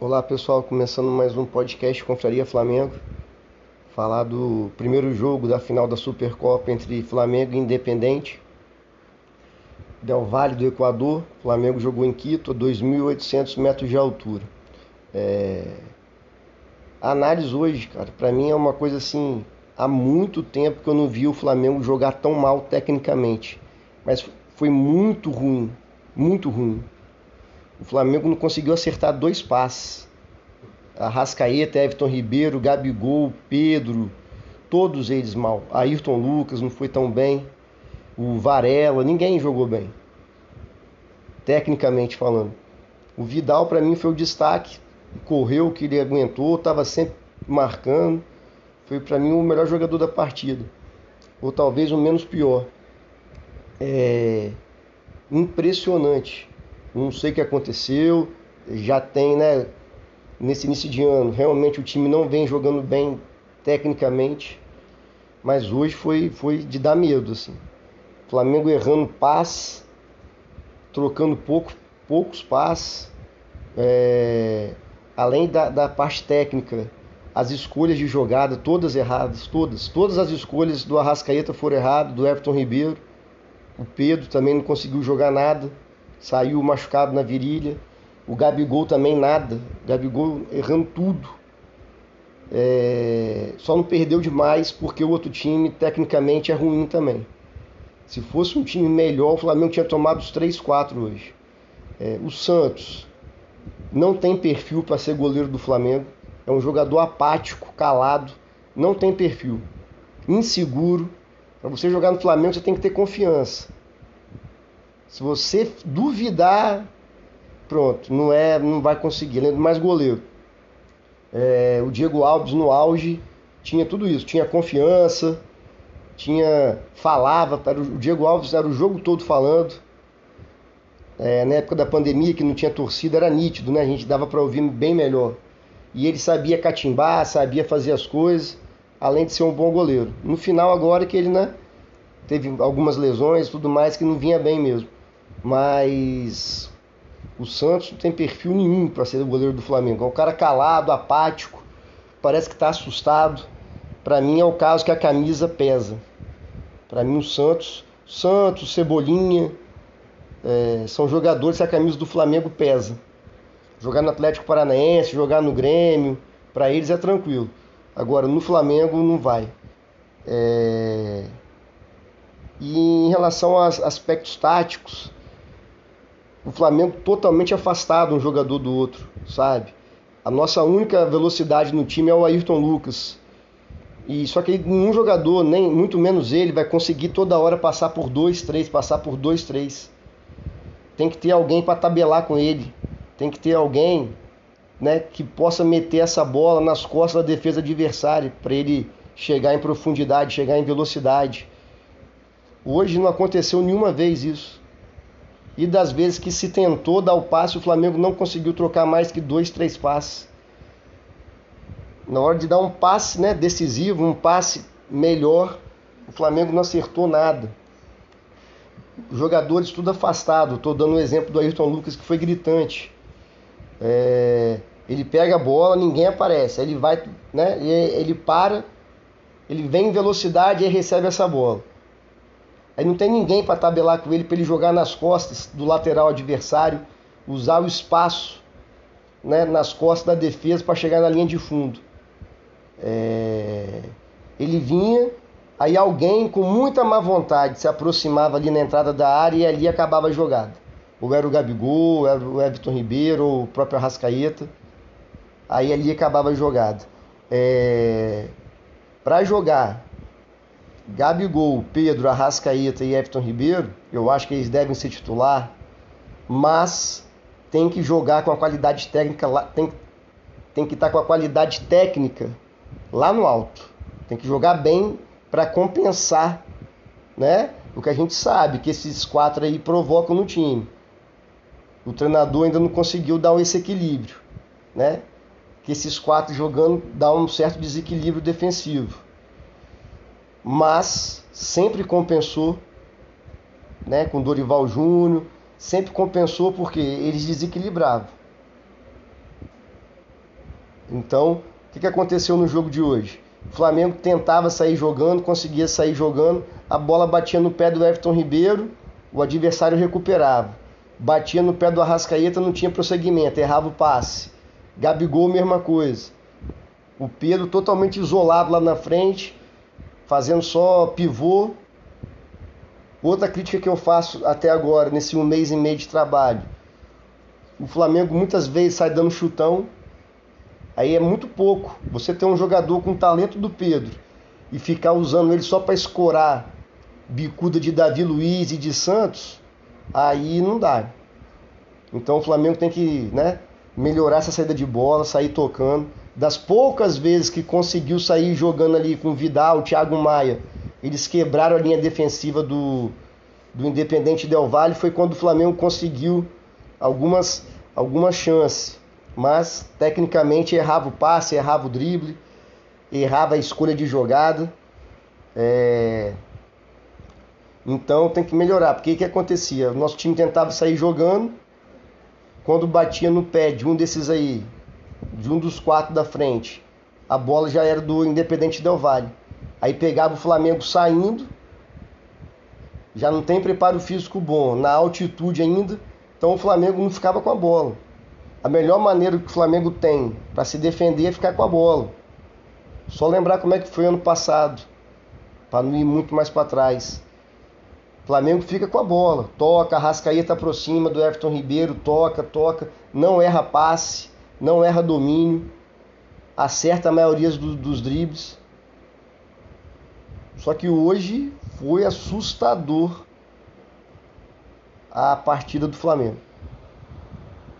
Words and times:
Olá 0.00 0.20
pessoal, 0.20 0.60
começando 0.60 1.08
mais 1.08 1.36
um 1.36 1.46
podcast 1.46 2.04
Confraria 2.04 2.44
Flamengo. 2.44 2.92
Falar 3.94 4.24
do 4.24 4.72
primeiro 4.76 5.14
jogo 5.14 5.46
da 5.46 5.60
final 5.60 5.86
da 5.86 5.96
Supercopa 5.96 6.72
entre 6.72 7.00
Flamengo 7.04 7.54
e 7.54 7.58
Independente. 7.58 8.42
Del 10.02 10.24
Valle 10.24 10.56
do 10.56 10.66
Equador, 10.66 11.22
Flamengo 11.40 11.78
jogou 11.78 12.04
em 12.04 12.12
Quito 12.12 12.50
a 12.50 12.54
2.800 12.54 13.56
metros 13.56 13.88
de 13.88 13.96
altura. 13.96 14.42
É... 15.14 15.76
A 17.00 17.12
análise 17.12 17.54
hoje, 17.54 17.86
cara, 17.86 18.08
para 18.18 18.32
mim 18.32 18.50
é 18.50 18.54
uma 18.54 18.72
coisa 18.72 18.96
assim, 18.96 19.44
há 19.78 19.86
muito 19.86 20.42
tempo 20.42 20.82
que 20.82 20.88
eu 20.88 20.94
não 20.94 21.06
vi 21.06 21.28
o 21.28 21.32
Flamengo 21.32 21.80
jogar 21.84 22.14
tão 22.14 22.32
mal 22.32 22.62
tecnicamente. 22.62 23.60
Mas 24.04 24.28
foi 24.56 24.68
muito 24.68 25.30
ruim, 25.30 25.70
muito 26.16 26.50
ruim. 26.50 26.82
O 27.80 27.84
Flamengo 27.84 28.28
não 28.28 28.36
conseguiu 28.36 28.72
acertar 28.72 29.16
dois 29.16 29.42
passes. 29.42 30.08
Arrascaeta, 30.96 31.78
Everton 31.78 32.06
Ribeiro, 32.06 32.60
Gabigol, 32.60 33.32
Pedro, 33.48 34.10
todos 34.70 35.10
eles 35.10 35.34
mal. 35.34 35.64
Ayrton 35.72 36.16
Lucas 36.16 36.60
não 36.60 36.70
foi 36.70 36.88
tão 36.88 37.10
bem. 37.10 37.46
O 38.16 38.38
Varela, 38.38 39.02
ninguém 39.02 39.40
jogou 39.40 39.66
bem. 39.66 39.92
Tecnicamente 41.44 42.16
falando. 42.16 42.52
O 43.16 43.24
Vidal 43.24 43.66
para 43.66 43.80
mim 43.80 43.96
foi 43.96 44.12
o 44.12 44.14
destaque. 44.14 44.78
Correu 45.24 45.72
que 45.72 45.86
ele 45.86 46.00
aguentou, 46.00 46.54
estava 46.54 46.84
sempre 46.84 47.14
marcando. 47.46 48.22
Foi 48.86 49.00
para 49.00 49.18
mim 49.18 49.32
o 49.32 49.42
melhor 49.42 49.66
jogador 49.66 49.98
da 49.98 50.06
partida. 50.06 50.64
Ou 51.42 51.50
talvez 51.50 51.90
o 51.90 51.98
menos 51.98 52.24
pior. 52.24 52.66
É 53.80 54.52
impressionante 55.30 56.53
não 56.94 57.10
sei 57.10 57.32
o 57.32 57.34
que 57.34 57.40
aconteceu, 57.40 58.28
já 58.70 59.00
tem, 59.00 59.36
né, 59.36 59.66
nesse 60.38 60.66
início 60.66 60.88
de 60.88 61.02
ano, 61.02 61.30
realmente 61.30 61.80
o 61.80 61.82
time 61.82 62.08
não 62.08 62.28
vem 62.28 62.46
jogando 62.46 62.82
bem 62.82 63.20
tecnicamente, 63.64 64.60
mas 65.42 65.72
hoje 65.72 65.94
foi, 65.94 66.30
foi 66.30 66.58
de 66.58 66.78
dar 66.78 66.94
medo, 66.94 67.32
assim. 67.32 67.54
Flamengo 68.28 68.70
errando 68.70 69.08
passe, 69.08 69.82
trocando 70.92 71.36
pouco, 71.36 71.72
poucos 72.06 72.42
passes, 72.42 73.10
é, 73.76 74.74
além 75.16 75.48
da, 75.48 75.68
da 75.68 75.88
parte 75.88 76.22
técnica, 76.24 76.90
as 77.34 77.50
escolhas 77.50 77.98
de 77.98 78.06
jogada 78.06 78.56
todas 78.56 78.94
erradas, 78.94 79.46
todas, 79.46 79.88
todas 79.88 80.18
as 80.18 80.30
escolhas 80.30 80.84
do 80.84 80.98
Arrascaeta 80.98 81.52
foram 81.52 81.76
erradas, 81.76 82.14
do 82.14 82.26
Everton 82.26 82.52
Ribeiro, 82.52 82.96
o 83.76 83.84
Pedro 83.84 84.28
também 84.28 84.54
não 84.54 84.62
conseguiu 84.62 85.02
jogar 85.02 85.32
nada 85.32 85.68
saiu 86.24 86.62
machucado 86.62 87.12
na 87.12 87.22
virilha. 87.22 87.76
O 88.26 88.34
Gabigol 88.34 88.86
também 88.86 89.14
nada. 89.14 89.60
O 89.84 89.88
Gabigol 89.88 90.40
errando 90.50 90.86
tudo. 90.86 91.28
É... 92.50 93.52
Só 93.58 93.76
não 93.76 93.82
perdeu 93.82 94.22
demais 94.22 94.72
porque 94.72 95.04
o 95.04 95.10
outro 95.10 95.30
time 95.30 95.68
tecnicamente 95.68 96.50
é 96.50 96.54
ruim 96.54 96.86
também. 96.86 97.26
Se 98.06 98.22
fosse 98.22 98.58
um 98.58 98.64
time 98.64 98.88
melhor, 98.88 99.34
o 99.34 99.36
Flamengo 99.36 99.70
tinha 99.70 99.84
tomado 99.84 100.18
os 100.20 100.30
3, 100.30 100.58
4 100.58 100.98
hoje. 100.98 101.34
É... 102.00 102.18
O 102.24 102.30
Santos 102.30 103.06
não 103.92 104.14
tem 104.14 104.34
perfil 104.34 104.82
para 104.82 104.96
ser 104.96 105.14
goleiro 105.14 105.48
do 105.48 105.58
Flamengo. 105.58 106.06
É 106.46 106.50
um 106.50 106.60
jogador 106.60 107.00
apático, 107.00 107.70
calado, 107.76 108.32
não 108.74 108.94
tem 108.94 109.12
perfil. 109.12 109.60
Inseguro. 110.26 111.10
Para 111.60 111.68
você 111.68 111.90
jogar 111.90 112.12
no 112.12 112.20
Flamengo, 112.20 112.54
você 112.54 112.60
tem 112.60 112.74
que 112.74 112.80
ter 112.80 112.90
confiança. 112.90 113.73
Se 115.14 115.22
você 115.22 115.70
duvidar, 115.84 116.84
pronto, 117.68 118.12
não 118.12 118.32
é, 118.32 118.58
não 118.58 118.82
vai 118.82 118.98
conseguir. 118.98 119.38
Lembra 119.38 119.60
mais 119.60 119.78
goleiro. 119.78 120.20
É, 121.32 121.80
o 121.86 121.90
Diego 121.92 122.24
Alves 122.24 122.52
no 122.52 122.72
auge 122.72 123.20
tinha 123.62 123.86
tudo 123.86 124.08
isso, 124.08 124.26
tinha 124.26 124.44
confiança, 124.44 125.40
tinha 126.16 126.80
falava, 126.96 127.62
o 127.78 127.96
Diego 127.96 128.26
Alves 128.26 128.54
era 128.54 128.66
o 128.66 128.72
jogo 128.72 128.98
todo 128.98 129.22
falando. 129.22 129.74
É, 131.16 131.44
na 131.44 131.54
época 131.54 131.76
da 131.76 131.86
pandemia 131.86 132.34
que 132.34 132.42
não 132.42 132.52
tinha 132.52 132.72
torcida 132.72 133.16
era 133.16 133.30
nítido, 133.30 133.70
né? 133.70 133.82
A 133.82 133.86
gente 133.86 134.04
dava 134.06 134.26
para 134.26 134.40
ouvir 134.40 134.62
bem 134.62 134.96
melhor. 134.96 135.34
E 135.94 136.08
ele 136.08 136.18
sabia 136.18 136.58
catimbar, 136.58 137.24
sabia 137.24 137.64
fazer 137.64 137.92
as 137.92 138.04
coisas, 138.04 138.58
além 139.00 139.26
de 139.26 139.32
ser 139.32 139.44
um 139.44 139.52
bom 139.52 139.70
goleiro. 139.70 140.12
No 140.24 140.36
final 140.36 140.72
agora 140.72 141.06
que 141.06 141.16
ele, 141.16 141.28
né, 141.28 141.54
teve 142.26 142.52
algumas 142.58 142.96
lesões, 142.96 143.48
tudo 143.48 143.68
mais 143.68 143.96
que 143.96 144.02
não 144.02 144.18
vinha 144.18 144.40
bem 144.40 144.58
mesmo 144.58 144.92
mas 145.44 146.70
o 147.38 147.44
Santos 147.44 147.92
não 147.92 147.98
tem 147.98 148.10
perfil 148.10 148.54
nenhum 148.54 148.88
para 148.88 149.04
ser 149.04 149.18
o 149.18 149.26
goleiro 149.26 149.52
do 149.52 149.60
Flamengo. 149.60 150.02
É 150.02 150.06
um 150.06 150.10
cara 150.10 150.32
calado, 150.32 150.90
apático, 150.90 151.62
parece 152.22 152.48
que 152.48 152.54
está 152.54 152.70
assustado. 152.70 153.42
Para 154.02 154.22
mim 154.22 154.40
é 154.40 154.44
o 154.44 154.54
caso 154.54 154.84
que 154.84 154.90
a 154.90 154.96
camisa 154.96 155.46
pesa. 155.46 155.98
Para 156.88 157.04
mim 157.04 157.18
o 157.18 157.22
Santos, 157.22 157.84
Santos, 158.06 158.72
Cebolinha, 158.72 159.52
é, 160.42 160.86
são 160.88 161.06
jogadores 161.06 161.58
que 161.58 161.62
a 161.62 161.68
camisa 161.68 161.98
do 161.98 162.06
Flamengo 162.06 162.48
pesa. 162.48 162.98
Jogar 163.80 164.00
no 164.00 164.08
Atlético 164.08 164.46
Paranaense, 164.46 165.12
jogar 165.12 165.42
no 165.42 165.52
Grêmio, 165.52 166.16
para 166.54 166.70
eles 166.70 166.88
é 166.88 166.96
tranquilo. 166.96 167.50
Agora 167.94 168.26
no 168.26 168.40
Flamengo 168.40 168.96
não 168.96 169.18
vai. 169.18 169.48
É... 170.26 171.24
E 172.60 172.78
em 172.78 173.10
relação 173.10 173.58
aos 173.58 173.80
aspectos 173.80 174.36
táticos, 174.36 175.12
o 176.44 176.50
Flamengo 176.50 176.98
totalmente 177.04 177.54
afastado 177.54 178.14
um 178.14 178.20
jogador 178.20 178.58
do 178.58 178.72
outro, 178.72 179.08
sabe? 179.26 179.72
A 180.22 180.30
nossa 180.30 180.62
única 180.62 181.06
velocidade 181.06 181.74
no 181.74 181.84
time 181.84 182.10
é 182.10 182.14
o 182.14 182.24
Ayrton 182.24 182.58
Lucas. 182.58 183.18
E 184.06 184.26
só 184.26 184.42
que 184.42 184.58
nenhum 184.58 184.92
jogador, 184.92 185.42
nem 185.42 185.70
muito 185.70 185.98
menos 185.98 186.32
ele, 186.32 186.52
vai 186.52 186.64
conseguir 186.64 187.08
toda 187.08 187.38
hora 187.38 187.56
passar 187.56 187.90
por 187.90 188.10
dois, 188.10 188.42
três, 188.42 188.68
passar 188.68 188.98
por 188.98 189.16
dois, 189.16 189.44
três. 189.44 189.90
Tem 190.96 191.08
que 191.08 191.16
ter 191.16 191.30
alguém 191.30 191.62
para 191.62 191.78
tabelar 191.78 192.26
com 192.26 192.36
ele. 192.36 192.72
Tem 193.16 193.30
que 193.30 193.38
ter 193.38 193.54
alguém, 193.54 194.10
né, 194.78 194.98
que 194.98 195.24
possa 195.24 195.64
meter 195.64 195.98
essa 195.98 196.24
bola 196.24 196.60
nas 196.60 196.84
costas 196.84 197.22
da 197.22 197.26
defesa 197.26 197.60
adversária 197.60 198.32
para 198.42 198.54
ele 198.54 198.90
chegar 199.16 199.54
em 199.54 199.58
profundidade, 199.58 200.34
chegar 200.34 200.58
em 200.58 200.64
velocidade. 200.64 201.48
Hoje 202.64 202.98
não 202.98 203.08
aconteceu 203.08 203.62
nenhuma 203.62 203.92
vez 203.92 204.24
isso 204.24 204.63
e 205.56 205.66
das 205.66 205.92
vezes 205.92 206.18
que 206.18 206.32
se 206.32 206.48
tentou 206.48 207.00
dar 207.00 207.14
o 207.14 207.22
passe, 207.22 207.56
o 207.56 207.60
Flamengo 207.60 207.96
não 207.96 208.12
conseguiu 208.12 208.52
trocar 208.52 208.84
mais 208.84 209.12
que 209.12 209.20
dois, 209.20 209.50
três 209.50 209.76
passes. 209.76 210.28
Na 212.06 212.20
hora 212.20 212.36
de 212.36 212.46
dar 212.46 212.58
um 212.58 212.70
passe 212.70 213.20
né, 213.20 213.32
decisivo, 213.32 214.04
um 214.04 214.14
passe 214.14 214.64
melhor, 214.90 215.58
o 216.08 216.12
Flamengo 216.12 216.52
não 216.52 216.60
acertou 216.60 217.06
nada. 217.06 217.50
Jogadores 219.12 219.70
tudo 219.70 219.90
afastado. 219.90 220.56
Estou 220.56 220.74
dando 220.74 220.92
o 220.92 220.96
um 220.96 221.00
exemplo 221.00 221.32
do 221.32 221.38
Ayrton 221.38 221.66
Lucas 221.66 221.96
que 221.96 222.04
foi 222.04 222.18
gritante. 222.18 222.92
É, 223.80 224.60
ele 224.88 225.04
pega 225.04 225.36
a 225.36 225.38
bola, 225.38 225.76
ninguém 225.76 226.06
aparece. 226.06 226.60
Ele 226.60 226.74
vai, 226.74 227.02
né? 227.32 227.58
Ele 227.64 228.14
para, 228.14 228.64
ele 229.48 229.66
vem 229.66 229.88
em 229.88 229.92
velocidade 229.92 230.64
e 230.64 230.68
recebe 230.68 231.06
essa 231.06 231.26
bola. 231.26 231.62
Aí 232.76 232.84
não 232.84 232.96
tem 232.96 233.10
ninguém 233.10 233.44
para 233.44 233.56
tabelar 233.56 234.00
com 234.00 234.12
ele, 234.12 234.24
para 234.24 234.36
ele 234.36 234.44
jogar 234.44 234.72
nas 234.72 234.94
costas 234.94 235.48
do 235.52 235.64
lateral 235.64 236.08
adversário, 236.08 236.80
usar 237.26 237.60
o 237.60 237.66
espaço 237.66 238.42
né, 239.22 239.44
nas 239.44 239.72
costas 239.72 240.14
da 240.14 240.20
defesa 240.20 240.62
para 240.62 240.74
chegar 240.74 241.00
na 241.00 241.08
linha 241.08 241.26
de 241.26 241.38
fundo. 241.38 241.80
É... 242.82 243.80
Ele 244.38 244.58
vinha, 244.58 245.10
aí 245.58 245.76
alguém 245.76 246.28
com 246.28 246.42
muita 246.42 246.82
má 246.82 246.98
vontade 246.98 247.60
se 247.60 247.68
aproximava 247.68 248.36
ali 248.36 248.50
na 248.50 248.60
entrada 248.60 248.92
da 248.92 249.08
área 249.08 249.36
e 249.36 249.46
ali 249.46 249.68
acabava 249.68 250.08
a 250.08 250.12
jogada. 250.12 250.52
Ou 251.00 251.14
era 251.14 251.26
o 251.26 251.30
Gabigol, 251.30 251.98
ou 251.98 252.08
era 252.08 252.24
o 252.24 252.42
Everton 252.42 252.72
Ribeiro, 252.72 253.24
ou 253.24 253.42
o 253.44 253.46
próprio 253.46 253.78
Arrascaeta. 253.78 254.48
Aí 255.48 255.72
ali 255.72 255.90
acabava 255.90 256.30
a 256.30 256.34
jogada. 256.34 256.84
É... 257.30 258.26
Para 259.04 259.22
jogar 259.22 259.84
Gabigol, 260.86 261.64
Pedro, 261.72 262.08
Arrascaeta 262.08 262.84
e 262.84 262.94
Everton 262.94 263.20
Ribeiro, 263.20 263.72
eu 263.90 264.10
acho 264.10 264.28
que 264.28 264.34
eles 264.34 264.50
devem 264.50 264.74
ser 264.74 264.90
titular, 264.90 265.50
mas 266.28 267.08
tem 267.50 267.70
que 267.70 267.82
jogar 267.82 268.22
com 268.22 268.30
a 268.30 268.36
qualidade 268.36 268.88
técnica 268.88 269.26
lá, 269.26 269.44
tem, 269.44 269.72
tem 270.52 270.66
que 270.66 270.74
estar 270.74 270.86
tá 270.86 270.92
com 270.92 270.98
a 270.98 271.04
qualidade 271.04 271.62
técnica 271.62 272.30
lá 272.92 273.12
no 273.12 273.26
alto. 273.26 273.70
Tem 274.06 274.18
que 274.18 274.26
jogar 274.26 274.54
bem 274.54 274.98
para 275.30 275.46
compensar, 275.46 276.44
né? 277.16 277.54
O 277.74 277.80
que 277.80 277.88
a 277.88 277.94
gente 277.94 278.12
sabe 278.12 278.58
que 278.58 278.68
esses 278.68 279.06
quatro 279.06 279.44
aí 279.44 279.58
provocam 279.58 280.14
no 280.14 280.26
time. 280.26 280.68
O 281.86 281.92
treinador 281.92 282.44
ainda 282.44 282.60
não 282.60 282.68
conseguiu 282.68 283.18
dar 283.18 283.34
esse 283.40 283.56
equilíbrio, 283.56 284.16
né? 284.74 285.00
Que 285.62 285.72
esses 285.72 285.98
quatro 285.98 286.34
jogando 286.34 286.82
dá 286.94 287.12
um 287.12 287.26
certo 287.26 287.58
desequilíbrio 287.58 288.22
defensivo 288.22 289.04
mas 290.44 291.24
sempre 291.32 291.82
compensou, 291.82 292.58
né, 293.86 294.04
com 294.04 294.20
Dorival 294.20 294.68
Júnior, 294.68 295.24
sempre 295.56 295.90
compensou 295.90 296.52
porque 296.52 296.80
eles 296.80 297.24
desequilibravam. 297.24 298.06
Então, 300.90 301.32
o 301.32 301.72
que, 301.72 301.80
que 301.80 301.86
aconteceu 301.86 302.36
no 302.36 302.46
jogo 302.46 302.68
de 302.68 302.82
hoje? 302.82 303.20
O 303.50 303.54
Flamengo 303.54 303.96
tentava 303.96 304.50
sair 304.50 304.76
jogando, 304.76 305.22
conseguia 305.22 305.66
sair 305.66 305.94
jogando, 305.94 306.44
a 306.68 306.78
bola 306.78 307.06
batia 307.06 307.40
no 307.40 307.50
pé 307.50 307.70
do 307.70 307.84
Everton 307.84 308.12
Ribeiro, 308.12 308.70
o 309.12 309.22
adversário 309.22 309.78
recuperava. 309.78 310.56
Batia 310.98 311.42
no 311.42 311.54
pé 311.54 311.70
do 311.70 311.80
Arrascaeta, 311.80 312.40
não 312.40 312.52
tinha 312.52 312.70
prosseguimento, 312.70 313.40
errava 313.40 313.68
o 313.68 313.72
passe. 313.72 314.30
Gabigol, 314.76 315.28
mesma 315.28 315.58
coisa. 315.58 316.10
O 316.98 317.08
Pedro 317.08 317.46
totalmente 317.46 317.98
isolado 317.98 318.52
lá 318.52 318.60
na 318.60 318.76
frente, 318.76 319.36
fazendo 320.06 320.42
só 320.42 320.88
pivô. 320.88 321.50
Outra 323.02 323.28
crítica 323.28 323.60
que 323.60 323.68
eu 323.68 323.76
faço 323.76 324.24
até 324.26 324.48
agora, 324.48 324.90
nesse 324.90 325.16
um 325.16 325.24
mês 325.24 325.50
e 325.50 325.56
meio 325.56 325.76
de 325.76 325.88
trabalho. 325.88 326.42
O 327.60 327.66
Flamengo 327.66 328.14
muitas 328.14 328.46
vezes 328.46 328.74
sai 328.74 328.90
dando 328.90 329.10
chutão, 329.10 329.66
aí 330.76 330.96
é 330.96 331.00
muito 331.00 331.28
pouco. 331.28 331.78
Você 331.90 332.14
ter 332.14 332.24
um 332.24 332.36
jogador 332.36 332.80
com 332.82 332.92
o 332.92 332.96
talento 332.96 333.38
do 333.38 333.50
Pedro 333.50 333.92
e 334.50 334.58
ficar 334.58 334.92
usando 334.92 335.32
ele 335.32 335.42
só 335.42 335.60
para 335.60 335.74
escorar 335.74 336.54
bicuda 337.08 337.60
de 337.60 337.70
Davi 337.70 338.02
Luiz 338.02 338.50
e 338.50 338.56
de 338.56 338.72
Santos, 338.72 339.40
aí 339.92 340.40
não 340.40 340.58
dá. 340.58 340.90
Então 341.92 342.18
o 342.18 342.22
Flamengo 342.22 342.56
tem 342.56 342.70
que 342.70 343.10
né, 343.12 343.38
melhorar 343.76 344.18
essa 344.18 344.32
saída 344.32 344.54
de 344.54 344.66
bola, 344.66 345.04
sair 345.04 345.28
tocando. 345.28 345.88
Das 346.16 346.36
poucas 346.36 346.96
vezes 346.96 347.28
que 347.28 347.42
conseguiu 347.42 347.98
sair 347.98 348.34
jogando 348.34 348.76
ali 348.76 348.96
com 348.96 349.14
Vidal, 349.14 349.62
Thiago 349.62 349.96
Maia, 349.96 350.40
eles 350.82 351.08
quebraram 351.08 351.56
a 351.56 351.58
linha 351.58 351.78
defensiva 351.78 352.42
do, 352.42 352.90
do 353.52 353.66
Independente 353.66 354.26
Del 354.26 354.46
Valle, 354.46 354.74
foi 354.74 354.90
quando 354.90 355.12
o 355.12 355.16
Flamengo 355.16 355.54
conseguiu 355.54 356.24
algumas, 356.78 357.44
algumas 357.74 358.14
chances. 358.14 358.78
Mas 359.16 359.68
tecnicamente 359.78 360.54
errava 360.54 360.88
o 360.88 360.92
passe, 360.92 361.34
errava 361.34 361.66
o 361.66 361.70
drible, 361.70 362.16
errava 362.92 363.34
a 363.34 363.38
escolha 363.38 363.74
de 363.74 363.86
jogada. 363.86 364.52
É... 365.34 366.12
Então 367.66 368.08
tem 368.08 368.22
que 368.22 368.34
melhorar, 368.34 368.74
porque 368.74 368.92
o 368.92 368.96
que 368.96 369.04
acontecia? 369.04 369.70
O 369.70 369.74
nosso 369.74 369.96
time 369.96 370.14
tentava 370.14 370.50
sair 370.50 370.76
jogando, 370.76 371.32
quando 372.44 372.66
batia 372.66 373.10
no 373.10 373.22
pé 373.22 373.50
de 373.50 373.66
um 373.66 373.74
desses 373.74 374.10
aí, 374.10 374.44
de 375.12 375.30
um 375.30 375.38
dos 375.38 375.60
quatro 375.60 375.94
da 375.94 376.04
frente, 376.04 376.64
a 377.08 377.18
bola 377.18 377.48
já 377.48 377.62
era 377.62 377.80
do 377.80 378.04
Independente 378.04 378.62
Del 378.62 378.78
Valle. 378.78 379.08
Aí 379.60 379.74
pegava 379.74 380.14
o 380.14 380.16
Flamengo 380.16 380.62
saindo, 380.62 381.26
já 382.94 383.10
não 383.10 383.22
tem 383.22 383.40
preparo 383.40 383.80
físico 383.80 384.20
bom, 384.20 384.54
na 384.54 384.70
altitude 384.70 385.42
ainda, 385.42 385.80
então 386.16 386.34
o 386.34 386.38
Flamengo 386.38 386.82
não 386.82 386.90
ficava 386.90 387.20
com 387.20 387.30
a 387.30 387.34
bola. 387.34 387.76
A 388.42 388.48
melhor 388.48 388.78
maneira 388.78 389.18
que 389.18 389.26
o 389.26 389.30
Flamengo 389.30 389.70
tem 389.70 390.16
para 390.34 390.44
se 390.44 390.58
defender 390.58 391.06
é 391.06 391.12
ficar 391.12 391.32
com 391.32 391.42
a 391.42 391.48
bola. 391.48 391.90
Só 392.88 393.08
lembrar 393.08 393.38
como 393.38 393.54
é 393.54 393.58
que 393.58 393.68
foi 393.68 393.86
ano 393.86 393.98
passado, 393.98 394.62
para 395.50 395.62
não 395.62 395.74
ir 395.74 395.84
muito 395.84 396.14
mais 396.14 396.28
para 396.28 396.46
trás. 396.46 397.02
Flamengo 398.04 398.42
fica 398.42 398.68
com 398.68 398.78
a 398.78 398.84
bola, 398.84 399.30
toca, 399.38 399.78
Rascaeta 399.78 400.34
aproxima 400.34 400.90
do 400.90 401.02
Everton 401.02 401.30
Ribeiro, 401.30 401.74
toca, 401.74 402.22
toca, 402.22 402.68
não 402.92 403.20
erra 403.22 403.42
passe, 403.42 404.10
não 404.40 404.64
erra 404.64 404.82
domínio, 404.82 405.50
acerta 406.36 406.88
a 406.88 406.92
maioria 406.92 407.30
do, 407.30 407.54
dos 407.54 407.80
dribles. 407.80 408.38
Só 410.36 410.52
que 410.52 410.68
hoje 410.68 411.32
foi 411.58 411.84
assustador 411.84 413.04
a 414.90 415.16
partida 415.16 415.66
do 415.66 415.76
Flamengo. 415.76 416.16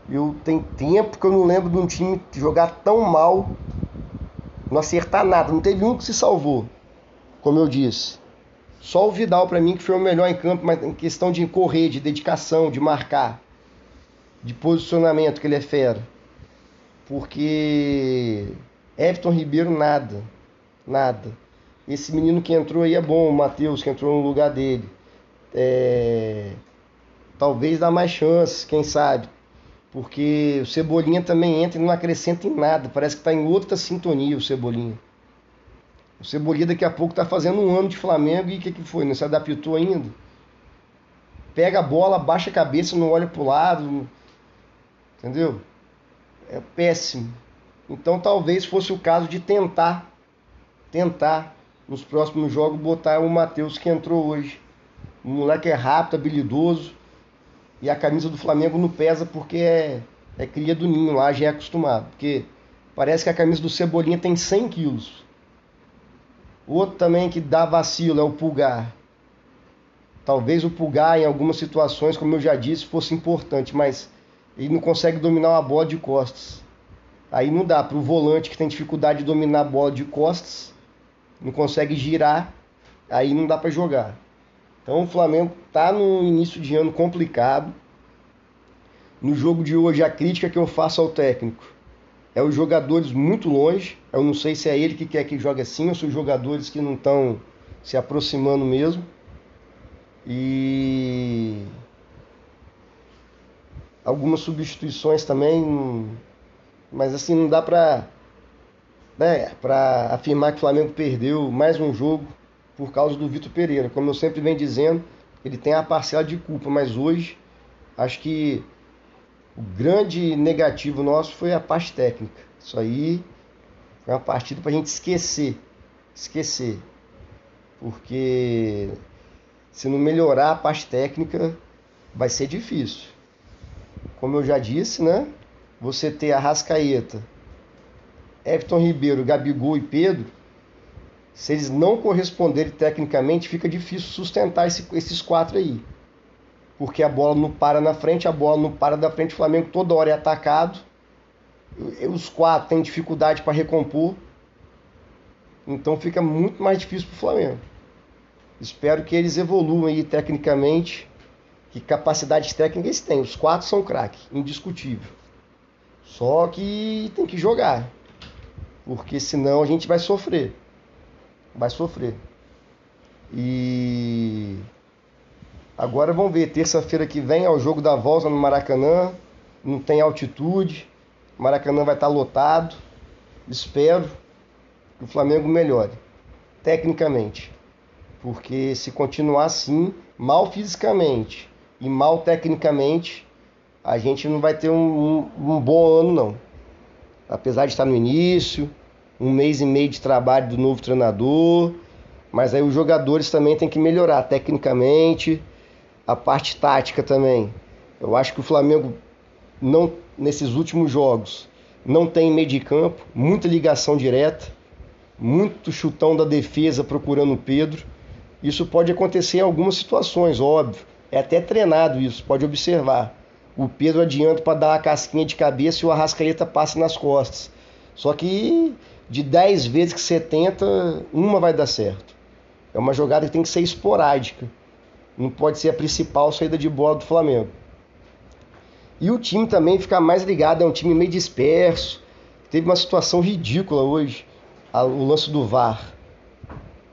Eu 0.09 0.37
tenho 0.44 0.62
tempo 0.76 1.19
que 1.19 1.26
eu 1.26 1.32
não 1.32 1.44
lembro 1.44 1.71
de 1.71 1.79
um 1.79 1.87
time 1.87 2.21
jogar 2.35 2.82
tão 2.85 3.00
mal, 3.00 3.56
não 4.70 4.79
acertar 4.79 5.25
nada, 5.25 5.53
não 5.53 5.61
teve 5.61 5.82
um 5.85 5.97
que 5.97 6.05
se 6.05 6.12
salvou, 6.12 6.67
como 7.41 7.59
eu 7.59 7.69
disse. 7.69 8.19
Só 8.81 9.09
o 9.09 9.12
Vidal 9.12 9.49
para 9.49 9.61
mim 9.61 9.77
que 9.77 9.82
foi 9.82 9.97
o 9.97 10.00
melhor 10.00 10.29
em 10.29 10.37
campo, 10.37 10.65
mas 10.65 10.82
em 10.82 10.93
questão 10.93 11.32
de 11.32 11.47
correr, 11.47 11.88
de 11.88 12.00
dedicação, 12.00 12.70
de 12.70 12.79
marcar, 12.79 13.41
de 14.43 14.53
posicionamento 14.53 15.41
que 15.41 15.47
ele 15.47 15.55
é 15.55 15.61
fera. 15.61 16.13
Porque 17.06 18.49
Everton 18.97 19.31
Ribeiro 19.31 19.71
nada, 19.71 20.23
nada. 20.87 21.37
Esse 21.87 22.15
menino 22.15 22.41
que 22.41 22.55
entrou 22.55 22.83
aí 22.83 22.95
é 22.95 23.01
bom, 23.01 23.29
o 23.29 23.33
Matheus 23.33 23.83
que 23.83 23.91
entrou 23.91 24.21
no 24.21 24.27
lugar 24.27 24.51
dele. 24.51 24.89
É... 25.55 26.53
Talvez 27.39 27.79
dá 27.79 27.91
mais 27.91 28.11
chances, 28.11 28.65
quem 28.65 28.83
sabe. 28.83 29.29
Porque 29.93 30.61
o 30.62 30.67
Cebolinha 30.67 31.23
também 31.23 31.62
entra 31.62 31.79
e 31.79 31.83
não 31.83 31.91
acrescenta 31.91 32.47
em 32.47 32.55
nada. 32.55 32.89
Parece 32.89 33.17
que 33.17 33.21
está 33.21 33.33
em 33.33 33.47
outra 33.47 33.77
sintonia 33.77 34.37
o 34.37 34.41
Cebolinha. 34.41 34.99
O 36.19 36.25
Cebolinha 36.25 36.67
daqui 36.67 36.85
a 36.85 36.91
pouco 36.91 37.12
está 37.12 37.27
fazendo 37.27 37.61
um 37.61 37.79
ano 37.79 37.89
de 37.89 37.97
Flamengo 37.97 38.49
e 38.49 38.56
o 38.56 38.61
que, 38.61 38.73
que 38.73 38.83
foi? 38.83 39.05
Não 39.05 39.15
se 39.15 39.25
adaptou 39.25 39.77
ainda? 39.77 40.09
Pega 41.55 41.81
a 41.81 41.83
bola, 41.83 42.19
baixa 42.19 42.51
a 42.51 42.53
cabeça, 42.53 42.97
não 42.97 43.11
olha 43.11 43.27
para 43.27 43.43
o 43.43 43.45
lado. 43.45 44.09
Entendeu? 45.19 45.61
É 46.49 46.61
péssimo. 46.61 47.32
Então 47.88 48.19
talvez 48.19 48.64
fosse 48.64 48.93
o 48.93 48.99
caso 48.99 49.29
de 49.29 49.41
tentar, 49.41 50.11
tentar 50.91 51.55
nos 51.88 52.02
próximos 52.02 52.52
jogos 52.52 52.81
botar 52.81 53.20
o 53.20 53.29
Matheus 53.29 53.79
que 53.79 53.88
entrou 53.88 54.26
hoje. 54.26 54.61
O 55.25 55.29
moleque 55.29 55.69
é 55.69 55.75
rápido, 55.75 56.17
habilidoso. 56.17 56.94
E 57.82 57.91
a 57.91 57.96
camisa 57.96 58.29
do 58.29 58.38
Flamengo 58.38 58.79
não 58.79 58.88
pesa 58.88 59.26
porque 59.26 59.58
é, 59.58 60.02
é 60.38 60.46
cria 60.46 60.75
do 60.75 60.87
ninho 60.87 61.12
lá, 61.12 61.32
já 61.32 61.46
é 61.46 61.49
acostumado. 61.49 62.08
Porque 62.11 62.44
parece 62.94 63.25
que 63.25 63.31
a 63.31 63.35
camisa 63.35 63.61
do 63.61 63.69
Cebolinha 63.69 64.19
tem 64.19 64.37
100 64.37 64.69
quilos. 64.69 65.25
Outro 66.67 66.96
também 66.96 67.29
que 67.29 67.41
dá 67.41 67.67
vacilo 67.67 68.20
é 68.20 68.23
o 68.23 68.32
pulgar. 68.32 68.94
Talvez 70.25 70.64
o 70.64 70.70
pulgar, 70.70 71.20
em 71.20 71.26
algumas 71.26 71.56
situações, 71.56 72.17
como 72.17 72.37
eu 72.37 72.41
já 72.41 72.56
disse, 72.56 72.87
fosse 72.87 73.12
importante, 73.12 73.76
mas 73.76 74.11
ele 74.56 74.73
não 74.73 74.81
consegue 74.81 75.19
dominar 75.19 75.51
uma 75.51 75.62
bola 75.62 75.87
de 75.87 75.97
costas. 75.97 76.62
Aí 77.31 77.51
não 77.51 77.65
dá 77.65 77.83
para 77.83 77.97
o 77.97 78.01
volante 78.01 78.49
que 78.49 78.56
tem 78.56 78.69
dificuldade 78.69 79.21
de 79.21 79.25
dominar 79.25 79.61
a 79.61 79.65
bola 79.65 79.91
de 79.91 80.05
costas, 80.05 80.73
não 81.41 81.51
consegue 81.51 81.97
girar, 81.97 82.53
aí 83.11 83.35
não 83.35 83.47
dá 83.47 83.59
para 83.59 83.71
jogar. 83.71 84.17
Então 84.83 85.03
o 85.03 85.06
Flamengo 85.06 85.53
está 85.67 85.91
no 85.93 86.23
início 86.23 86.61
de 86.61 86.77
ano 86.77 86.93
complicado. 86.93 87.73
No 89.21 89.35
jogo 89.35 89.65
de 89.65 89.75
hoje, 89.75 90.03
a 90.03 90.11
crítica 90.11 90.51
que 90.51 90.59
eu 90.59 90.67
faço 90.67 91.01
ao 91.01 91.09
técnico 91.09 91.65
é 92.35 92.43
os 92.43 92.55
jogadores 92.55 93.11
muito 93.11 93.49
longe. 93.49 93.96
Eu 94.13 94.23
não 94.23 94.34
sei 94.34 94.55
se 94.55 94.69
é 94.69 94.79
ele 94.79 94.94
que 94.94 95.06
quer 95.06 95.25
que 95.25 95.39
jogue 95.39 95.63
assim 95.63 95.89
ou 95.89 95.94
se 95.94 96.05
os 96.05 96.13
jogadores 96.13 96.69
que 96.69 96.81
não 96.81 96.94
estão 96.94 97.41
se 97.82 97.96
aproximando 97.96 98.65
mesmo. 98.65 99.03
E 100.27 101.63
algumas 104.05 104.41
substituições 104.41 105.25
também, 105.25 106.11
mas 106.93 107.15
assim 107.15 107.34
não 107.34 107.49
dá 107.49 107.63
para 107.63 108.06
né, 109.19 109.51
para 109.61 110.08
afirmar 110.13 110.53
que 110.53 110.58
o 110.58 110.61
Flamengo 110.61 110.93
perdeu 110.93 111.51
mais 111.51 111.81
um 111.81 111.94
jogo 111.94 112.27
por 112.77 112.93
causa 112.93 113.17
do 113.17 113.29
Vitor 113.29 113.51
Pereira. 113.51 113.89
Como 113.89 114.11
eu 114.11 114.15
sempre 114.15 114.41
venho 114.41 114.56
dizendo, 114.56 115.05
ele 115.44 115.56
tem 115.56 115.73
a 115.73 115.82
parcela 115.82 116.25
de 116.25 116.37
culpa, 116.37 116.69
mas 116.69 116.96
hoje 116.96 117.39
acho 117.96 118.20
que 118.20 118.65
o 119.56 119.63
grande 119.63 120.34
negativo 120.34 121.03
nosso 121.03 121.32
foi 121.34 121.53
a 121.53 121.61
parte 121.61 121.93
técnica. 121.93 122.43
Isso 122.58 122.79
aí 122.79 123.23
foi 124.05 124.15
uma 124.15 124.20
partida 124.20 124.61
para 124.61 124.70
a 124.70 124.75
gente 124.75 124.87
esquecer. 124.87 125.56
Esquecer. 126.15 126.79
Porque 127.79 128.91
se 129.70 129.89
não 129.89 129.99
melhorar 129.99 130.53
a 130.53 130.56
parte 130.56 130.87
técnica, 130.87 131.56
vai 132.15 132.29
ser 132.29 132.46
difícil. 132.46 133.14
Como 134.21 134.37
eu 134.37 134.44
já 134.44 134.59
disse, 134.59 135.03
né? 135.03 135.27
Você 135.81 136.11
ter 136.11 136.33
a 136.33 136.39
Rascaeta, 136.39 137.23
Everton 138.44 138.79
Ribeiro, 138.79 139.25
Gabigol 139.25 139.77
e 139.77 139.81
Pedro, 139.81 140.27
se 141.35 141.53
eles 141.53 141.69
não 141.69 141.97
corresponderem 141.97 142.73
tecnicamente, 142.73 143.49
fica 143.49 143.69
difícil 143.69 144.09
sustentar 144.09 144.67
esse, 144.67 144.87
esses 144.93 145.21
quatro 145.21 145.59
aí 145.59 145.83
porque 146.79 147.03
a 147.03 147.09
bola 147.09 147.35
não 147.35 147.51
para 147.51 147.81
na 147.81 147.94
frente, 147.94 148.27
a 148.27 148.33
bola 148.33 148.61
não 148.61 148.73
para 148.73 148.97
da 148.97 149.11
frente, 149.11 149.33
o 149.33 149.37
Flamengo 149.37 149.69
toda 149.71 149.94
hora 149.94 150.11
é 150.11 150.13
atacado. 150.13 150.79
Os 152.09 152.29
quatro 152.29 152.69
têm 152.69 152.83
dificuldade 152.83 153.43
para 153.43 153.53
recompor. 153.53 154.15
Então 155.67 155.97
fica 155.97 156.21
muito 156.21 156.63
mais 156.63 156.79
difícil 156.79 157.09
para 157.09 157.17
o 157.17 157.19
Flamengo. 157.19 157.59
Espero 158.61 159.03
que 159.05 159.17
eles 159.17 159.39
evoluam 159.39 159.87
aí 159.87 160.05
tecnicamente. 160.05 161.09
Que 161.74 161.81
capacidades 161.81 162.52
técnicas 162.52 162.86
eles 162.86 163.00
têm. 163.00 163.20
Os 163.20 163.34
quatro 163.34 163.66
são 163.66 163.82
craque, 163.82 164.28
indiscutível. 164.31 165.10
Só 166.04 166.46
que 166.46 167.10
tem 167.16 167.26
que 167.26 167.36
jogar. 167.36 167.90
Porque 168.84 169.19
senão 169.19 169.60
a 169.60 169.66
gente 169.66 169.88
vai 169.88 169.98
sofrer. 169.98 170.54
Vai 171.52 171.70
sofrer. 171.70 172.14
E 173.32 174.56
Agora 175.76 176.12
vamos 176.12 176.32
ver, 176.32 176.52
terça-feira 176.52 177.04
que 177.04 177.20
vem 177.20 177.44
é 177.44 177.50
o 177.50 177.58
jogo 177.58 177.82
da 177.82 177.96
volta 177.96 178.31
no 178.31 178.36
Maracanã, 178.36 179.12
não 179.64 179.81
tem 179.81 180.00
altitude, 180.00 180.88
Maracanã 181.36 181.82
vai 181.82 181.96
estar 181.96 182.06
lotado. 182.06 182.76
espero 183.48 184.08
que 184.96 185.04
o 185.04 185.08
Flamengo 185.08 185.48
melhore 185.48 185.90
tecnicamente. 186.62 187.52
Porque 188.22 188.76
se 188.76 188.93
continuar 188.93 189.46
assim, 189.46 189.93
mal 190.16 190.50
fisicamente 190.52 191.52
e 191.84 191.88
mal 191.88 192.19
tecnicamente, 192.19 193.26
a 193.82 193.98
gente 193.98 194.26
não 194.29 194.41
vai 194.41 194.56
ter 194.56 194.70
um, 194.70 195.29
um, 195.38 195.55
um 195.56 195.60
bom 195.60 196.00
ano 196.00 196.12
não. 196.12 196.36
Apesar 197.29 197.67
de 197.67 197.72
estar 197.72 197.84
no 197.84 197.94
início, 197.94 198.70
um 199.20 199.31
mês 199.31 199.60
e 199.60 199.67
meio 199.67 199.88
de 199.88 200.00
trabalho 200.00 200.48
do 200.48 200.58
novo 200.58 200.81
treinador, 200.81 201.72
mas 202.32 202.55
aí 202.55 202.62
os 202.62 202.74
jogadores 202.74 203.31
também 203.31 203.56
têm 203.56 203.69
que 203.69 203.79
melhorar 203.79 204.22
tecnicamente, 204.24 205.43
a 206.06 206.17
parte 206.17 206.56
tática 206.56 207.03
também. 207.03 207.53
Eu 208.00 208.17
acho 208.17 208.34
que 208.34 208.41
o 208.41 208.43
Flamengo 208.43 208.94
não 209.60 209.93
nesses 210.17 210.55
últimos 210.55 210.91
jogos 210.91 211.48
não 211.84 212.06
tem 212.06 212.32
meio 212.32 212.48
de 212.48 212.60
campo, 212.60 213.05
muita 213.14 213.46
ligação 213.46 213.96
direta, 213.96 214.46
muito 215.19 215.70
chutão 215.70 216.17
da 216.17 216.24
defesa 216.24 216.82
procurando 216.82 217.34
o 217.34 217.36
Pedro. 217.36 217.84
Isso 218.43 218.67
pode 218.67 218.91
acontecer 218.91 219.38
em 219.38 219.43
algumas 219.43 219.76
situações, 219.76 220.41
óbvio. 220.41 220.82
É 221.15 221.21
até 221.21 221.41
treinado 221.41 222.01
isso, 222.01 222.25
pode 222.25 222.44
observar. 222.44 223.15
O 223.56 223.69
Pedro 223.69 224.01
adianta 224.01 224.43
para 224.43 224.59
dar 224.59 224.69
uma 224.71 224.81
casquinha 224.81 225.25
de 225.25 225.37
cabeça 225.37 225.79
e 225.81 225.87
o 225.87 225.93
Arrascaeta 225.93 226.44
passa 226.44 226.77
nas 226.77 226.97
costas. 226.97 227.53
Só 227.94 228.13
que 228.13 228.75
de 229.09 229.23
10 229.23 229.67
vezes 229.67 229.94
que 229.94 230.01
você 230.01 230.19
tenta, 230.19 230.67
uma 231.13 231.39
vai 231.39 231.55
dar 231.55 231.69
certo. 231.69 232.17
É 232.75 232.81
uma 232.81 232.93
jogada 232.93 233.27
que 233.27 233.33
tem 233.33 233.43
que 233.44 233.49
ser 233.49 233.61
esporádica. 233.61 234.51
Não 235.17 235.31
pode 235.31 235.61
ser 235.61 235.69
a 235.69 235.73
principal 235.73 236.33
saída 236.33 236.59
de 236.59 236.69
bola 236.69 236.97
do 236.97 237.05
Flamengo. 237.05 237.51
E 239.01 239.09
o 239.09 239.17
time 239.17 239.47
também 239.47 239.79
fica 239.79 240.01
mais 240.01 240.25
ligado, 240.25 240.65
é 240.65 240.67
um 240.67 240.73
time 240.73 240.97
meio 240.97 241.13
disperso. 241.13 242.03
Teve 242.51 242.67
uma 242.67 242.75
situação 242.75 243.21
ridícula 243.21 243.83
hoje, 243.83 244.27
o 244.73 245.06
lance 245.06 245.31
do 245.31 245.47
VAR. 245.47 245.94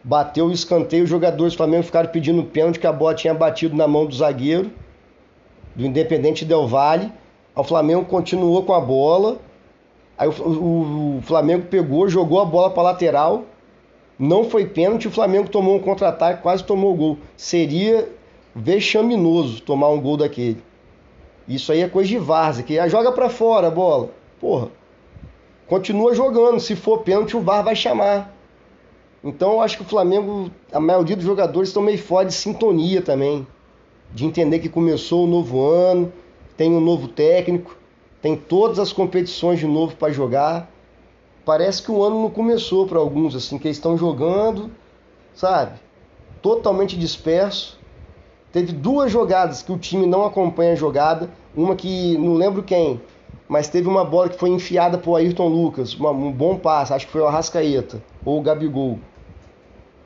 Bateu 0.03 0.47
o 0.47 0.51
escanteio, 0.51 1.03
os 1.03 1.09
jogadores 1.09 1.53
do 1.53 1.57
Flamengo 1.57 1.83
ficaram 1.83 2.09
pedindo 2.09 2.43
pênalti 2.43 2.79
que 2.79 2.87
a 2.87 2.91
bola 2.91 3.13
tinha 3.13 3.33
batido 3.33 3.75
na 3.75 3.87
mão 3.87 4.05
do 4.05 4.15
zagueiro, 4.15 4.71
do 5.75 5.85
Independente 5.85 6.43
Del 6.43 6.67
Valle. 6.67 7.11
O 7.55 7.63
Flamengo 7.63 8.05
continuou 8.05 8.63
com 8.63 8.73
a 8.73 8.81
bola. 8.81 9.37
Aí 10.17 10.27
o, 10.27 10.31
o, 10.31 11.17
o 11.17 11.21
Flamengo 11.21 11.67
pegou, 11.67 12.09
jogou 12.09 12.41
a 12.41 12.45
bola 12.45 12.71
para 12.71 12.83
lateral. 12.83 13.43
Não 14.17 14.43
foi 14.43 14.65
pênalti, 14.65 15.07
o 15.07 15.11
Flamengo 15.11 15.49
tomou 15.49 15.75
um 15.75 15.79
contra-ataque, 15.79 16.41
quase 16.41 16.63
tomou 16.63 16.93
o 16.93 16.95
gol. 16.95 17.17
Seria 17.37 18.09
vexaminoso 18.55 19.61
tomar 19.61 19.89
um 19.89 20.01
gol 20.01 20.17
daquele. 20.17 20.63
Isso 21.47 21.71
aí 21.71 21.81
é 21.81 21.87
coisa 21.87 22.09
de 22.09 22.17
várzea, 22.17 22.63
que 22.63 22.89
joga 22.89 23.11
para 23.11 23.29
fora 23.29 23.67
a 23.67 23.71
bola. 23.71 24.09
Porra. 24.39 24.69
Continua 25.67 26.13
jogando, 26.13 26.59
se 26.59 26.75
for 26.75 26.99
pênalti 26.99 27.35
o 27.35 27.41
VAR 27.41 27.63
vai 27.63 27.75
chamar. 27.75 28.33
Então 29.23 29.53
eu 29.53 29.61
acho 29.61 29.77
que 29.77 29.83
o 29.83 29.87
Flamengo, 29.87 30.49
a 30.71 30.79
maioria 30.79 31.15
dos 31.15 31.25
jogadores 31.25 31.69
estão 31.69 31.83
meio 31.83 31.99
fora 31.99 32.25
de 32.25 32.33
sintonia 32.33 33.01
também. 33.01 33.45
De 34.11 34.25
entender 34.25 34.59
que 34.59 34.67
começou 34.67 35.25
o 35.25 35.27
novo 35.27 35.63
ano, 35.63 36.11
tem 36.57 36.71
um 36.71 36.81
novo 36.81 37.07
técnico, 37.07 37.77
tem 38.21 38.35
todas 38.35 38.79
as 38.79 38.91
competições 38.91 39.59
de 39.59 39.67
novo 39.67 39.95
para 39.95 40.11
jogar. 40.11 40.69
Parece 41.45 41.81
que 41.81 41.91
o 41.91 42.03
ano 42.03 42.21
não 42.21 42.29
começou 42.29 42.87
para 42.87 42.99
alguns, 42.99 43.35
assim, 43.35 43.57
que 43.57 43.67
eles 43.67 43.77
estão 43.77 43.97
jogando, 43.97 44.71
sabe? 45.33 45.79
Totalmente 46.41 46.97
disperso. 46.97 47.79
Teve 48.51 48.73
duas 48.73 49.11
jogadas 49.11 49.61
que 49.61 49.71
o 49.71 49.77
time 49.77 50.05
não 50.05 50.25
acompanha 50.25 50.73
a 50.73 50.75
jogada. 50.75 51.29
Uma 51.55 51.75
que 51.75 52.17
não 52.17 52.33
lembro 52.33 52.63
quem, 52.63 53.01
mas 53.47 53.67
teve 53.67 53.87
uma 53.87 54.03
bola 54.03 54.29
que 54.29 54.37
foi 54.37 54.49
enfiada 54.49 54.97
pro 54.97 55.15
Ayrton 55.15 55.47
Lucas. 55.47 55.93
Uma, 55.93 56.11
um 56.11 56.31
bom 56.31 56.57
passe, 56.57 56.93
acho 56.93 57.05
que 57.05 57.11
foi 57.11 57.21
o 57.21 57.27
Arrascaeta 57.27 58.03
ou 58.25 58.39
o 58.39 58.41
Gabigol. 58.41 58.99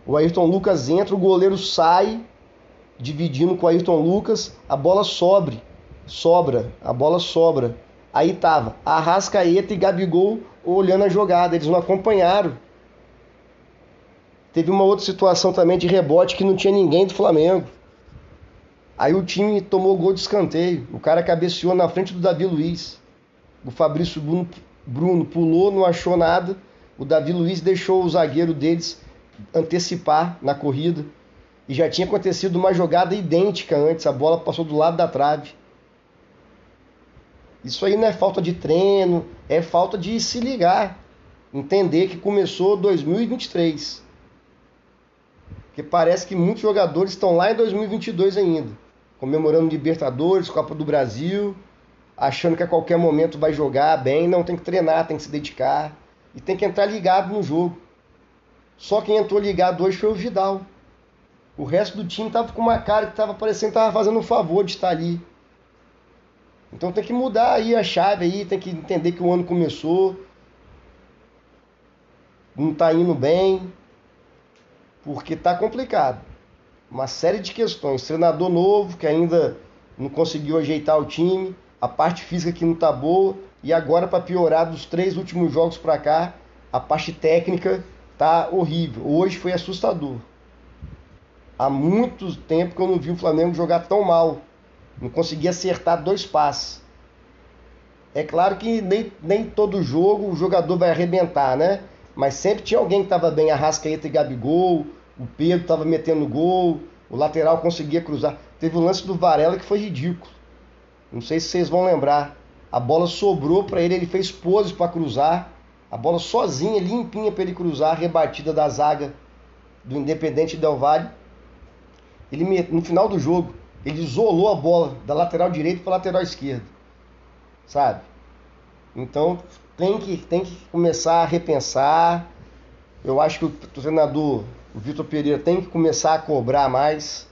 O 0.05 0.15
Ayrton 0.15 0.45
Lucas 0.45 0.87
entra, 0.87 1.15
o 1.15 1.19
goleiro 1.19 1.57
sai, 1.57 2.21
dividindo 2.99 3.57
com 3.57 3.65
o 3.65 3.69
Ayrton 3.69 3.99
Lucas, 4.01 4.55
a 4.69 4.75
bola 4.75 5.03
sobre, 5.03 5.61
sobra, 6.05 6.71
a 6.83 6.93
bola 6.93 7.19
sobra. 7.19 7.75
Aí 8.13 8.33
tava 8.33 8.75
Arrascaeta 8.85 9.73
e 9.73 9.77
Gabigol 9.77 10.39
olhando 10.63 11.03
a 11.03 11.09
jogada, 11.09 11.55
eles 11.55 11.67
não 11.67 11.79
acompanharam. 11.79 12.53
Teve 14.53 14.71
uma 14.71 14.83
outra 14.83 15.03
situação 15.03 15.51
também 15.51 15.77
de 15.77 15.87
rebote 15.87 16.35
que 16.35 16.43
não 16.43 16.55
tinha 16.55 16.71
ninguém 16.71 17.05
do 17.05 17.13
Flamengo. 17.13 17.67
Aí 18.97 19.13
o 19.13 19.25
time 19.25 19.59
tomou 19.59 19.97
gol 19.97 20.13
de 20.13 20.21
escanteio. 20.21 20.87
O 20.93 20.99
cara 20.99 21.21
cabeceou 21.21 21.75
na 21.75 21.89
frente 21.89 22.13
do 22.13 22.21
Davi 22.21 22.45
Luiz. 22.45 22.97
O 23.65 23.71
Fabrício 23.71 24.21
Bruno, 24.21 24.47
Bruno 24.85 25.25
pulou, 25.25 25.71
não 25.71 25.83
achou 25.83 26.15
nada. 26.15 26.55
O 26.97 27.03
Davi 27.03 27.33
Luiz 27.33 27.59
deixou 27.59 28.01
o 28.01 28.09
zagueiro 28.09 28.53
deles 28.53 29.03
antecipar 29.53 30.37
na 30.41 30.55
corrida. 30.55 31.05
E 31.67 31.73
já 31.73 31.89
tinha 31.89 32.05
acontecido 32.05 32.57
uma 32.57 32.73
jogada 32.73 33.15
idêntica 33.15 33.75
antes. 33.75 34.05
A 34.05 34.11
bola 34.11 34.39
passou 34.39 34.63
do 34.63 34.75
lado 34.75 34.97
da 34.97 35.07
trave. 35.07 35.51
Isso 37.63 37.85
aí 37.85 37.97
não 37.97 38.07
é 38.07 38.13
falta 38.13 38.41
de 38.41 38.53
treino, 38.53 39.25
é 39.49 39.61
falta 39.61 39.97
de 39.97 40.19
se 40.19 40.39
ligar. 40.39 40.99
Entender 41.53 42.07
que 42.07 42.17
começou 42.17 42.77
2023. 42.77 44.03
Porque 45.67 45.81
parece 45.81 46.27
que 46.27 46.35
muitos 46.35 46.61
jogadores 46.61 47.11
estão 47.11 47.35
lá 47.35 47.51
em 47.51 47.55
2022 47.55 48.37
ainda 48.37 48.85
comemorando 49.19 49.69
Libertadores, 49.69 50.49
Copa 50.49 50.75
do 50.75 50.85
Brasil, 50.85 51.55
achando 52.15 52.55
que 52.55 52.63
a 52.63 52.67
qualquer 52.67 52.97
momento 52.97 53.37
vai 53.37 53.53
jogar 53.53 53.97
bem. 53.97 54.27
Não, 54.27 54.43
tem 54.43 54.55
que 54.55 54.61
treinar, 54.61 55.07
tem 55.07 55.17
que 55.17 55.23
se 55.23 55.29
dedicar 55.29 55.97
e 56.35 56.41
tem 56.41 56.55
que 56.55 56.65
entrar 56.65 56.85
ligado 56.85 57.33
no 57.33 57.41
jogo. 57.41 57.77
Só 58.77 59.01
quem 59.01 59.17
entrou 59.17 59.39
ligado 59.39 59.83
hoje 59.83 59.97
foi 59.97 60.09
o 60.09 60.15
Vidal. 60.15 60.61
O 61.57 61.63
resto 61.63 61.97
do 61.97 62.05
time 62.05 62.29
tava 62.29 62.51
com 62.51 62.61
uma 62.61 62.79
cara 62.79 63.07
que 63.07 63.15
tava 63.15 63.33
parecendo 63.33 63.71
que 63.71 63.79
tava 63.79 63.93
fazendo 63.93 64.19
um 64.19 64.23
favor 64.23 64.63
de 64.63 64.71
estar 64.71 64.89
ali. 64.89 65.21
Então 66.73 66.91
tem 66.91 67.03
que 67.03 67.13
mudar 67.13 67.53
aí 67.53 67.75
a 67.75 67.83
chave 67.83 68.25
aí, 68.25 68.45
tem 68.45 68.59
que 68.59 68.69
entender 68.69 69.13
que 69.13 69.23
o 69.23 69.31
ano 69.31 69.45
começou. 69.45 70.19
Não 72.55 72.73
tá 72.73 72.93
indo 72.93 73.13
bem. 73.13 73.71
Porque 75.03 75.35
tá 75.35 75.55
complicado 75.55 76.19
uma 76.89 77.07
série 77.07 77.39
de 77.39 77.53
questões. 77.53 78.05
Treinador 78.05 78.49
novo 78.49 78.97
que 78.97 79.07
ainda 79.07 79.57
não 79.97 80.09
conseguiu 80.09 80.57
ajeitar 80.57 80.99
o 80.99 81.05
time, 81.05 81.55
a 81.79 81.87
parte 81.87 82.23
física 82.23 82.51
que 82.51 82.65
não 82.65 82.73
está 82.73 82.91
boa 82.91 83.35
e 83.63 83.73
agora 83.73 84.07
para 84.07 84.23
piorar 84.23 84.69
dos 84.69 84.85
três 84.85 85.17
últimos 85.17 85.51
jogos 85.51 85.77
para 85.77 85.97
cá, 85.97 86.33
a 86.71 86.79
parte 86.79 87.11
técnica 87.11 87.83
tá 88.17 88.49
horrível. 88.51 89.07
Hoje 89.07 89.37
foi 89.37 89.53
assustador. 89.53 90.17
Há 91.57 91.69
muito 91.69 92.35
tempo 92.35 92.75
que 92.75 92.81
eu 92.81 92.87
não 92.87 92.99
vi 92.99 93.11
o 93.11 93.15
Flamengo 93.15 93.53
jogar 93.53 93.87
tão 93.87 94.03
mal. 94.03 94.39
Não 95.01 95.09
conseguia 95.09 95.49
acertar 95.49 96.03
dois 96.03 96.25
passes. 96.25 96.83
É 98.13 98.23
claro 98.23 98.55
que 98.55 98.81
nem, 98.81 99.11
nem 99.21 99.45
todo 99.45 99.83
jogo 99.83 100.29
o 100.29 100.35
jogador 100.35 100.77
vai 100.77 100.89
arrebentar, 100.89 101.57
né? 101.57 101.81
Mas 102.15 102.35
sempre 102.35 102.63
tinha 102.63 102.79
alguém 102.79 102.99
que 102.99 103.07
estava 103.07 103.29
bem, 103.29 103.51
Arrascaeta 103.51 104.07
e 104.07 104.09
Gabigol, 104.09 104.85
o 105.19 105.25
Pedro 105.37 105.63
estava 105.63 105.83
metendo 105.83 106.25
gol, 106.25 106.79
o 107.09 107.17
lateral 107.17 107.57
conseguia 107.57 108.01
cruzar. 108.01 108.37
Teve 108.59 108.77
o 108.77 108.81
lance 108.81 109.05
do 109.05 109.15
Varela 109.15 109.57
que 109.57 109.65
foi 109.65 109.79
ridículo. 109.79 110.31
Não 111.11 111.21
sei 111.21 111.39
se 111.39 111.49
vocês 111.49 111.69
vão 111.69 111.85
lembrar. 111.85 112.37
A 112.71 112.79
bola 112.79 113.07
sobrou 113.07 113.63
para 113.63 113.81
ele, 113.81 113.95
ele 113.95 114.05
fez 114.05 114.31
pose 114.31 114.73
para 114.73 114.87
cruzar. 114.87 115.51
A 115.95 115.97
bola 115.97 116.19
sozinha, 116.19 116.81
limpinha 116.81 117.31
para 117.31 117.43
ele 117.43 117.53
cruzar, 117.53 117.97
rebatida 117.97 118.51
da 118.51 118.67
zaga 118.67 119.13
do 119.81 119.95
Independente 119.95 120.57
Del 120.57 120.75
Valle. 120.75 121.07
Ele 122.29 122.67
no 122.69 122.81
final 122.81 123.07
do 123.07 123.17
jogo, 123.17 123.55
ele 123.85 124.03
isolou 124.03 124.51
a 124.51 124.55
bola 124.55 124.97
da 125.05 125.13
lateral 125.13 125.49
direita 125.49 125.81
para 125.81 125.93
lateral 125.93 126.21
esquerda. 126.21 126.65
Sabe? 127.65 128.01
Então, 128.93 129.39
tem 129.77 129.97
que 129.97 130.17
tem 130.17 130.43
que 130.43 130.53
começar 130.69 131.21
a 131.21 131.25
repensar. 131.25 132.27
Eu 133.01 133.21
acho 133.21 133.39
que 133.39 133.45
o 133.45 133.49
treinador 133.49 134.43
o 134.75 134.79
Vitor 134.79 135.05
Pereira 135.05 135.39
tem 135.39 135.61
que 135.61 135.67
começar 135.67 136.13
a 136.15 136.19
cobrar 136.19 136.67
mais, 136.67 137.25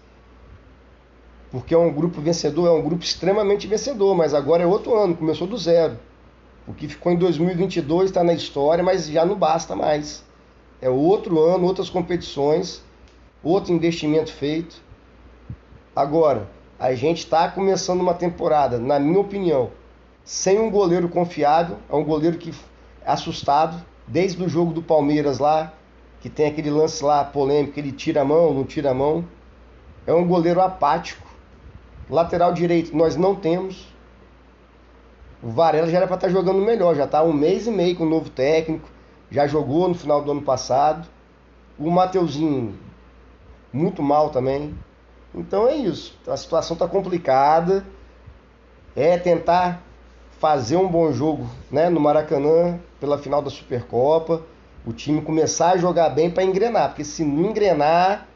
porque 1.52 1.74
é 1.74 1.78
um 1.78 1.92
grupo 1.92 2.22
vencedor, 2.22 2.68
é 2.68 2.72
um 2.72 2.82
grupo 2.82 3.04
extremamente 3.04 3.68
vencedor, 3.68 4.16
mas 4.16 4.34
agora 4.34 4.64
é 4.64 4.66
outro 4.66 4.98
ano, 4.98 5.18
começou 5.18 5.48
do 5.48 5.58
zero. 5.58 6.00
O 6.68 6.74
que 6.74 6.88
ficou 6.88 7.12
em 7.12 7.18
2022 7.18 8.10
está 8.10 8.24
na 8.24 8.34
história, 8.34 8.84
mas 8.84 9.08
já 9.08 9.26
não 9.26 9.36
basta 9.36 9.76
mais. 9.76 10.24
É 10.82 10.90
outro 10.90 11.40
ano, 11.40 11.66
outras 11.66 11.90
competições, 11.90 12.82
outro 13.44 13.74
investimento 13.74 14.32
feito. 14.32 14.82
Agora, 15.96 16.50
a 16.80 16.94
gente 16.96 17.20
está 17.20 17.50
começando 17.50 18.02
uma 18.02 18.14
temporada, 18.14 18.80
na 18.80 19.00
minha 19.00 19.20
opinião, 19.20 19.72
sem 20.24 20.58
um 20.60 20.72
goleiro 20.72 21.10
confiável, 21.10 21.78
é 21.90 21.96
um 21.96 22.04
goleiro 22.04 22.38
que 22.38 22.52
é 23.06 23.12
assustado, 23.12 23.84
desde 24.08 24.42
o 24.42 24.50
jogo 24.50 24.74
do 24.74 24.82
Palmeiras 24.82 25.40
lá, 25.40 25.74
que 26.22 26.30
tem 26.30 26.48
aquele 26.48 26.70
lance 26.70 27.04
lá 27.04 27.24
polêmico, 27.24 27.78
ele 27.78 27.92
tira 27.92 28.22
a 28.22 28.26
mão, 28.26 28.54
não 28.54 28.64
tira 28.64 28.92
a 28.92 28.94
mão. 28.94 29.26
É 30.08 30.14
um 30.14 30.26
goleiro 30.26 30.62
apático. 30.62 31.28
Lateral 32.10 32.54
direito 32.54 32.96
nós 32.96 33.16
não 33.18 33.36
temos. 33.36 33.93
O 35.44 35.50
Varela 35.50 35.90
já 35.90 35.98
era 35.98 36.08
para 36.08 36.16
estar 36.16 36.28
tá 36.28 36.34
jogando 36.34 36.62
melhor, 36.62 36.96
já 36.96 37.04
está 37.04 37.22
um 37.22 37.34
mês 37.34 37.68
e 37.68 37.72
meio 37.72 37.98
com 37.98 38.06
o 38.06 38.10
novo 38.10 38.30
técnico, 38.30 38.88
já 39.30 39.46
jogou 39.46 39.90
no 39.90 39.94
final 39.94 40.22
do 40.22 40.32
ano 40.32 40.42
passado. 40.42 41.06
O 41.78 41.92
Mateuzinho, 41.92 42.80
muito 43.74 44.02
mal 44.02 44.30
também. 44.30 44.74
Então 45.36 45.68
é 45.68 45.76
isso. 45.76 46.18
A 46.26 46.38
situação 46.38 46.76
está 46.76 46.88
complicada. 46.88 47.86
É 48.96 49.18
tentar 49.18 49.82
fazer 50.40 50.78
um 50.78 50.88
bom 50.88 51.12
jogo 51.12 51.50
né, 51.70 51.90
no 51.90 52.00
Maracanã 52.00 52.80
pela 53.00 53.18
final 53.18 53.42
da 53.42 53.50
Supercopa. 53.50 54.44
O 54.86 54.94
time 54.94 55.22
começar 55.22 55.72
a 55.72 55.78
jogar 55.78 56.10
bem 56.10 56.30
para 56.30 56.44
engrenar. 56.44 56.90
Porque 56.90 57.04
se 57.04 57.26
não 57.26 57.50
engrenar 57.50 58.28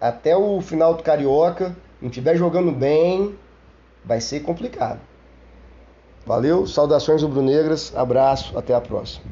até 0.00 0.36
o 0.36 0.60
final 0.60 0.94
do 0.94 1.02
Carioca, 1.02 1.76
não 2.00 2.08
estiver 2.08 2.34
jogando 2.36 2.72
bem, 2.72 3.38
vai 4.04 4.20
ser 4.20 4.40
complicado. 4.40 5.07
Valeu, 6.28 6.66
saudações 6.66 7.22
rubro-negras, 7.22 7.90
abraço, 7.96 8.54
até 8.58 8.74
a 8.74 8.82
próxima. 8.82 9.24